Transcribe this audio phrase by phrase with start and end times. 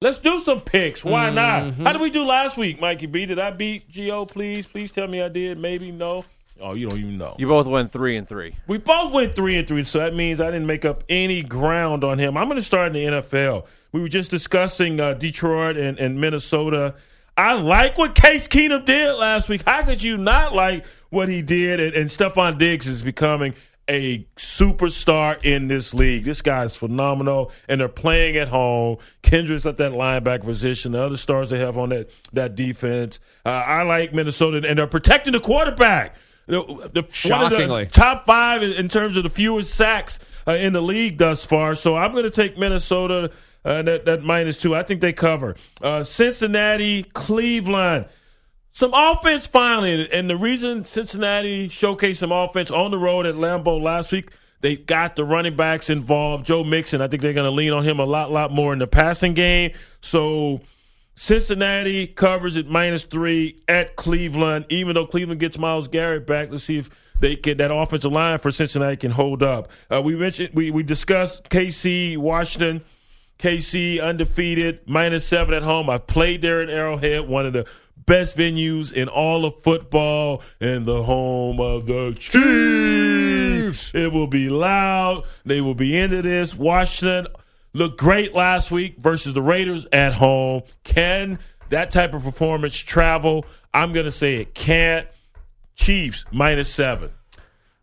[0.00, 1.04] Let's do some picks.
[1.04, 1.74] Why not?
[1.74, 3.26] How did we do last week, Mikey B?
[3.26, 4.28] Did I beat Gio?
[4.30, 5.58] Please, please tell me I did.
[5.58, 6.24] Maybe no.
[6.60, 7.34] Oh, you don't even know.
[7.36, 8.54] You both went three and three.
[8.68, 12.04] We both went three and three, so that means I didn't make up any ground
[12.04, 12.36] on him.
[12.36, 13.66] I'm going to start in the NFL.
[13.90, 16.94] We were just discussing uh, Detroit and, and Minnesota.
[17.36, 19.62] I like what Case Keenum did last week.
[19.66, 21.80] How could you not like what he did?
[21.80, 23.56] And, and Stefon Diggs is becoming
[23.88, 26.24] a superstar in this league.
[26.24, 28.98] This guy is phenomenal, and they're playing at home.
[29.22, 30.92] Kendricks at that linebacker position.
[30.92, 33.18] The other stars they have on that that defense.
[33.44, 36.16] Uh, I like Minnesota, and they're protecting the quarterback.
[36.46, 37.86] The, the, of the Shockingly.
[37.86, 41.74] top five in, in terms of the fewest sacks uh, in the league thus far.
[41.74, 43.30] So I'm going to take Minnesota.
[43.64, 44.74] Uh, that, that minus two.
[44.74, 45.56] I think they cover.
[45.82, 48.06] Uh, Cincinnati, Cleveland.
[48.72, 50.08] Some offense finally.
[50.12, 54.76] And the reason Cincinnati showcased some offense on the road at Lambeau last week, they
[54.76, 56.46] got the running backs involved.
[56.46, 58.78] Joe Mixon, I think they're going to lean on him a lot, lot more in
[58.78, 59.72] the passing game.
[60.00, 60.60] So
[61.16, 64.66] Cincinnati covers at minus three at Cleveland.
[64.68, 68.38] Even though Cleveland gets Myles Garrett back, let's see if they can that offensive line
[68.38, 69.68] for Cincinnati can hold up.
[69.90, 72.84] Uh, we mentioned we we discussed KC Washington.
[73.38, 75.88] KC undefeated, minus seven at home.
[75.88, 77.66] I played there at Arrowhead, one of the
[78.08, 83.94] best venues in all of football, and the home of the Chiefs.
[83.94, 85.24] It will be loud.
[85.44, 86.54] They will be into this.
[86.54, 87.28] Washington
[87.74, 90.62] looked great last week versus the Raiders at home.
[90.82, 91.38] Can
[91.68, 93.44] that type of performance travel?
[93.74, 95.06] I'm going to say it can't.
[95.76, 97.10] Chiefs minus seven.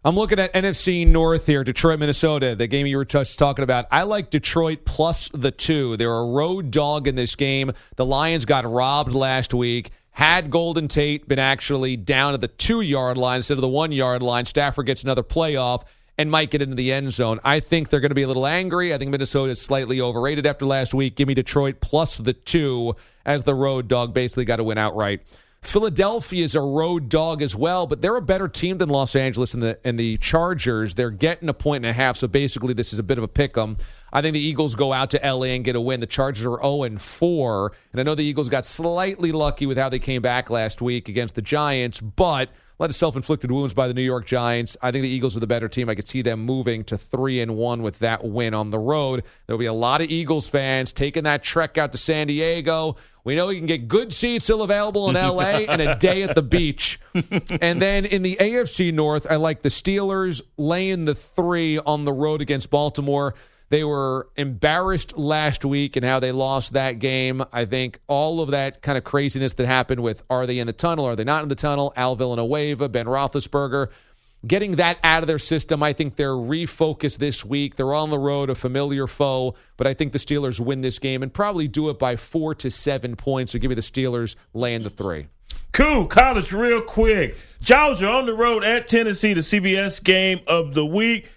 [0.04, 3.86] I'm looking at NFC North here, Detroit, Minnesota, the game you were just talking about.
[3.92, 5.98] I like Detroit plus the two.
[5.98, 7.72] They're a road dog in this game.
[7.96, 9.92] The Lions got robbed last week.
[10.16, 13.92] Had Golden Tate been actually down at the two yard line instead of the one
[13.92, 15.84] yard line, Stafford gets another playoff
[16.18, 17.42] and might get into the end zone.
[17.44, 18.94] I think they're going to be a little angry.
[18.94, 21.18] I think Minnesota is slightly overrated after last week.
[21.18, 24.14] Give me Detroit plus the two as the road dog.
[24.14, 25.20] Basically, got to win outright.
[25.66, 29.54] Philadelphia is a road dog as well, but they're a better team than Los Angeles
[29.54, 30.96] and the and the Chargers.
[30.96, 33.28] They're getting a point and a half, so basically this is a bit of a
[33.28, 33.78] pick 'em.
[34.14, 36.00] I think the Eagles go out to LA and get a win.
[36.00, 39.78] The Chargers are 0 and 4, and I know the Eagles got slightly lucky with
[39.78, 43.74] how they came back last week against the Giants, but a lot of self-inflicted wounds
[43.74, 44.76] by the New York Giants.
[44.82, 45.88] I think the Eagles are the better team.
[45.88, 49.24] I could see them moving to three and one with that win on the road.
[49.48, 52.98] There'll be a lot of Eagles fans taking that trek out to San Diego.
[53.24, 56.36] We know you can get good seats still available in LA and a day at
[56.36, 57.00] the beach.
[57.62, 62.14] and then in the AFC North, I like the Steelers laying the three on the
[62.14, 63.36] road against Baltimore.
[63.76, 67.44] They were embarrassed last week and how they lost that game.
[67.52, 70.72] I think all of that kind of craziness that happened with are they in the
[70.72, 71.04] tunnel?
[71.04, 71.92] Are they not in the tunnel?
[71.98, 73.90] Al Villanueva, Ben Roethlisberger.
[74.48, 77.76] Getting that out of their system, I think they're refocused this week.
[77.76, 81.22] They're on the road, a familiar foe, but I think the Steelers win this game
[81.22, 83.52] and probably do it by four to seven points.
[83.52, 85.28] So give me the Steelers laying the three.
[85.74, 86.08] Cool.
[86.08, 87.38] College, real quick.
[87.60, 91.28] Georgia on the road at Tennessee, the CBS game of the week.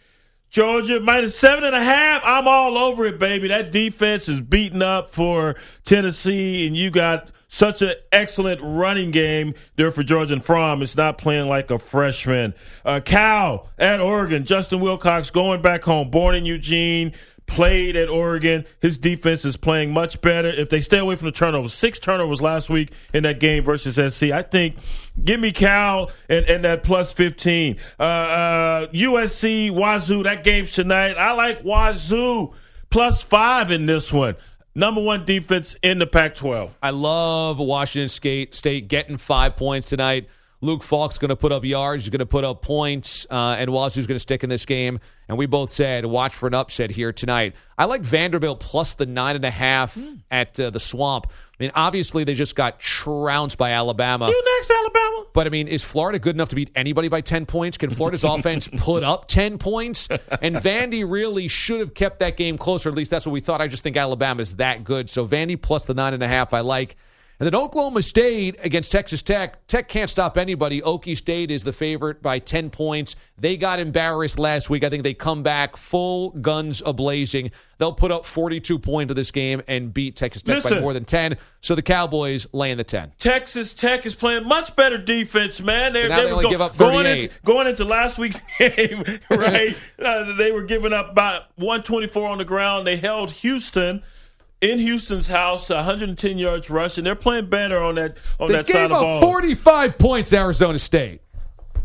[0.51, 2.23] Georgia minus seven and a half.
[2.25, 3.49] I'm all over it, baby.
[3.49, 9.55] That defense is beating up for Tennessee, and you got such an excellent running game
[9.77, 10.83] there for Georgia and Fromm.
[10.83, 12.55] It's not playing like a freshman.
[12.85, 14.45] Uh, Cal at Oregon.
[14.45, 17.13] Justin Wilcox going back home, born in Eugene,
[17.49, 18.65] played at Oregon.
[18.81, 20.49] His defense is playing much better.
[20.49, 23.97] If they stay away from the turnovers, six turnovers last week in that game versus
[23.97, 24.25] SC.
[24.25, 24.77] I think
[25.23, 27.79] give me Cal and, and that plus 15.
[27.99, 31.15] Uh, uh, USC, Wazoo, that game's tonight.
[31.15, 32.55] I like Wazoo
[32.91, 34.37] plus five in this one.
[34.75, 36.77] Number one defense in the Pac 12.
[36.81, 40.29] I love Washington State, State getting five points tonight.
[40.61, 42.05] Luke Falk's going to put up yards.
[42.05, 44.99] He's going to put up points, uh, and Wazoo's going to stick in this game.
[45.29, 47.55] And we both said watch for an upset here tonight.
[47.77, 49.97] I like Vanderbilt plus the nine and a half
[50.31, 51.27] at uh, the Swamp.
[51.29, 54.29] I mean, obviously they just got trounced by Alabama.
[54.29, 55.27] You next, Alabama.
[55.33, 57.77] But I mean, is Florida good enough to beat anybody by 10 points?
[57.77, 60.09] Can Florida's offense put up 10 points?
[60.41, 62.89] And Vandy really should have kept that game closer.
[62.89, 63.61] At least that's what we thought.
[63.61, 65.11] I just think Alabama is that good.
[65.11, 66.97] So Vandy plus the nine and a half, I like.
[67.41, 69.65] And then Oklahoma State against Texas Tech.
[69.69, 70.81] Tech can't stop anybody.
[70.81, 73.15] Okie State is the favorite by 10 points.
[73.39, 74.83] They got embarrassed last week.
[74.83, 77.53] I think they come back full guns a blazing.
[77.79, 81.05] They'll put up 42 points of this game and beat Texas Tech by more than
[81.05, 81.37] 10.
[81.61, 83.13] So the Cowboys laying the 10.
[83.19, 85.93] Texas Tech is playing much better defense, man.
[85.93, 87.23] They're, So they they were only give up going 38.
[87.23, 89.77] into going into last week's game, right?
[90.05, 92.85] uh, they were giving up about 124 on the ground.
[92.85, 94.03] They held Houston
[94.61, 97.05] in Houston's house, 110 yards rushing.
[97.05, 99.21] They're playing better on that on They that side of the up ball.
[99.21, 101.21] 45 points Arizona State.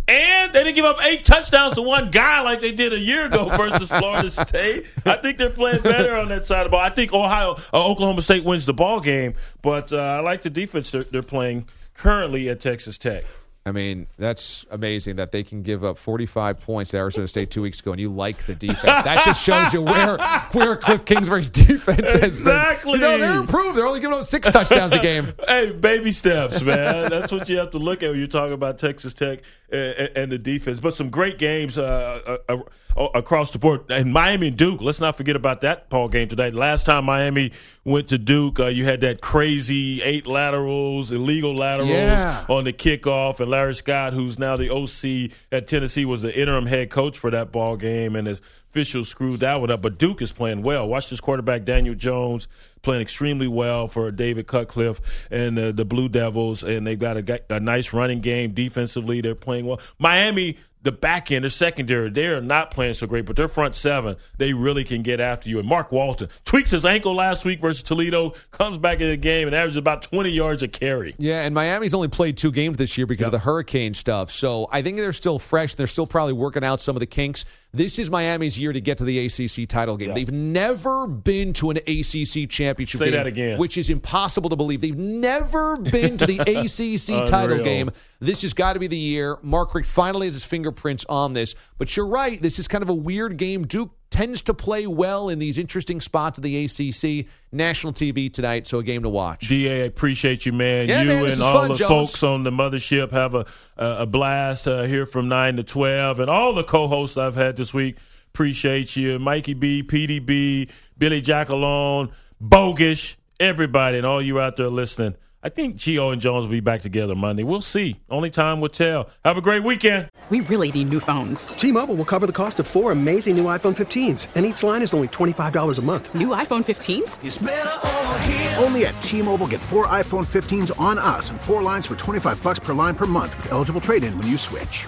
[0.06, 3.26] And they didn't give up eight touchdowns to one guy like they did a year
[3.26, 4.86] ago versus Florida State.
[5.06, 6.82] I think they're playing better on that side of the ball.
[6.82, 10.50] I think Ohio, uh, Oklahoma State wins the ball game, but uh, I like the
[10.50, 13.24] defense they're, they're playing currently at Texas Tech.
[13.66, 17.62] I mean, that's amazing that they can give up 45 points to Arizona State two
[17.62, 18.82] weeks ago, and you like the defense.
[18.84, 20.18] That just shows you where
[20.52, 23.00] where Cliff Kingsbury's defense has Exactly.
[23.00, 23.02] been.
[23.02, 23.78] You know, they're improved.
[23.78, 25.28] They're only giving up six touchdowns a game.
[25.48, 27.10] Hey, baby steps, man.
[27.10, 29.40] That's what you have to look at when you're talking about Texas Tech
[29.72, 30.80] and, and the defense.
[30.82, 32.58] But some great games uh, uh, uh,
[32.98, 33.82] across the board.
[33.90, 34.82] And Miami and Duke.
[34.82, 36.52] Let's not forget about that ball game today.
[36.52, 37.52] Last time Miami
[37.84, 42.46] went to Duke, uh, you had that crazy eight laterals, illegal laterals Yeah.
[42.50, 43.40] on the kickoff.
[43.40, 47.32] And Larry Scott, who's now the OC at Tennessee, was the interim head coach for
[47.32, 48.40] that ball game, and the
[48.72, 49.82] officials screwed that one up.
[49.82, 50.88] But Duke is playing well.
[50.88, 52.48] Watch this quarterback Daniel Jones
[52.82, 55.00] playing extremely well for David Cutcliffe
[55.32, 59.22] and uh, the Blue Devils, and they've got a, a nice running game defensively.
[59.22, 59.80] They're playing well.
[60.00, 60.58] Miami.
[60.84, 64.18] The back end, their secondary, they are not playing so great, but their front seven,
[64.38, 65.60] they really can get after you.
[65.60, 69.48] And Mark Walton tweaks his ankle last week versus Toledo, comes back in the game
[69.48, 71.16] and averages about 20 yards a carry.
[71.18, 74.30] Yeah, and Miami's only played two games this year because of the hurricane stuff.
[74.30, 75.76] So I think they're still fresh.
[75.76, 77.46] They're still probably working out some of the kinks.
[77.76, 80.14] This is Miami's year to get to the ACC title game.
[80.14, 83.58] They've never been to an ACC championship Say game, that again.
[83.58, 84.80] which is impossible to believe.
[84.80, 87.90] They've never been to the ACC title game.
[88.20, 89.40] This has got to be the year.
[89.42, 91.56] Mark Richt finally has his fingerprints on this.
[91.80, 92.40] But you're right.
[92.40, 93.66] This is kind of a weird game.
[93.66, 97.26] Duke tends to play well in these interesting spots of the ACC.
[97.52, 99.48] National TV tonight, so a game to watch.
[99.48, 100.88] DA, I appreciate you, man.
[100.88, 101.90] Yeah, you man, and all fun, the Jones.
[101.90, 103.46] folks on the mothership have a
[103.76, 107.74] a, blast uh, here from nine to twelve, and all the co-hosts I've had this
[107.74, 107.98] week.
[108.30, 112.12] Appreciate you, Mikey B, PDB, Billy Jackalone,
[112.42, 115.16] Bogish, everybody, and all you out there listening.
[115.46, 117.44] I think Gio and Jones will be back together Monday.
[117.44, 118.00] We'll see.
[118.10, 119.10] Only time will tell.
[119.26, 120.08] Have a great weekend.
[120.30, 121.48] We really need new phones.
[121.48, 124.94] T-Mobile will cover the cost of four amazing new iPhone 15s, and each line is
[124.94, 126.16] only $25 a month.
[126.16, 127.20] New iPhone 15s?
[128.64, 132.60] Only at T-Mobile, get four iPhone 15s on us and four lines for 25 bucks
[132.60, 134.88] per line per month with eligible trade-in when you switch.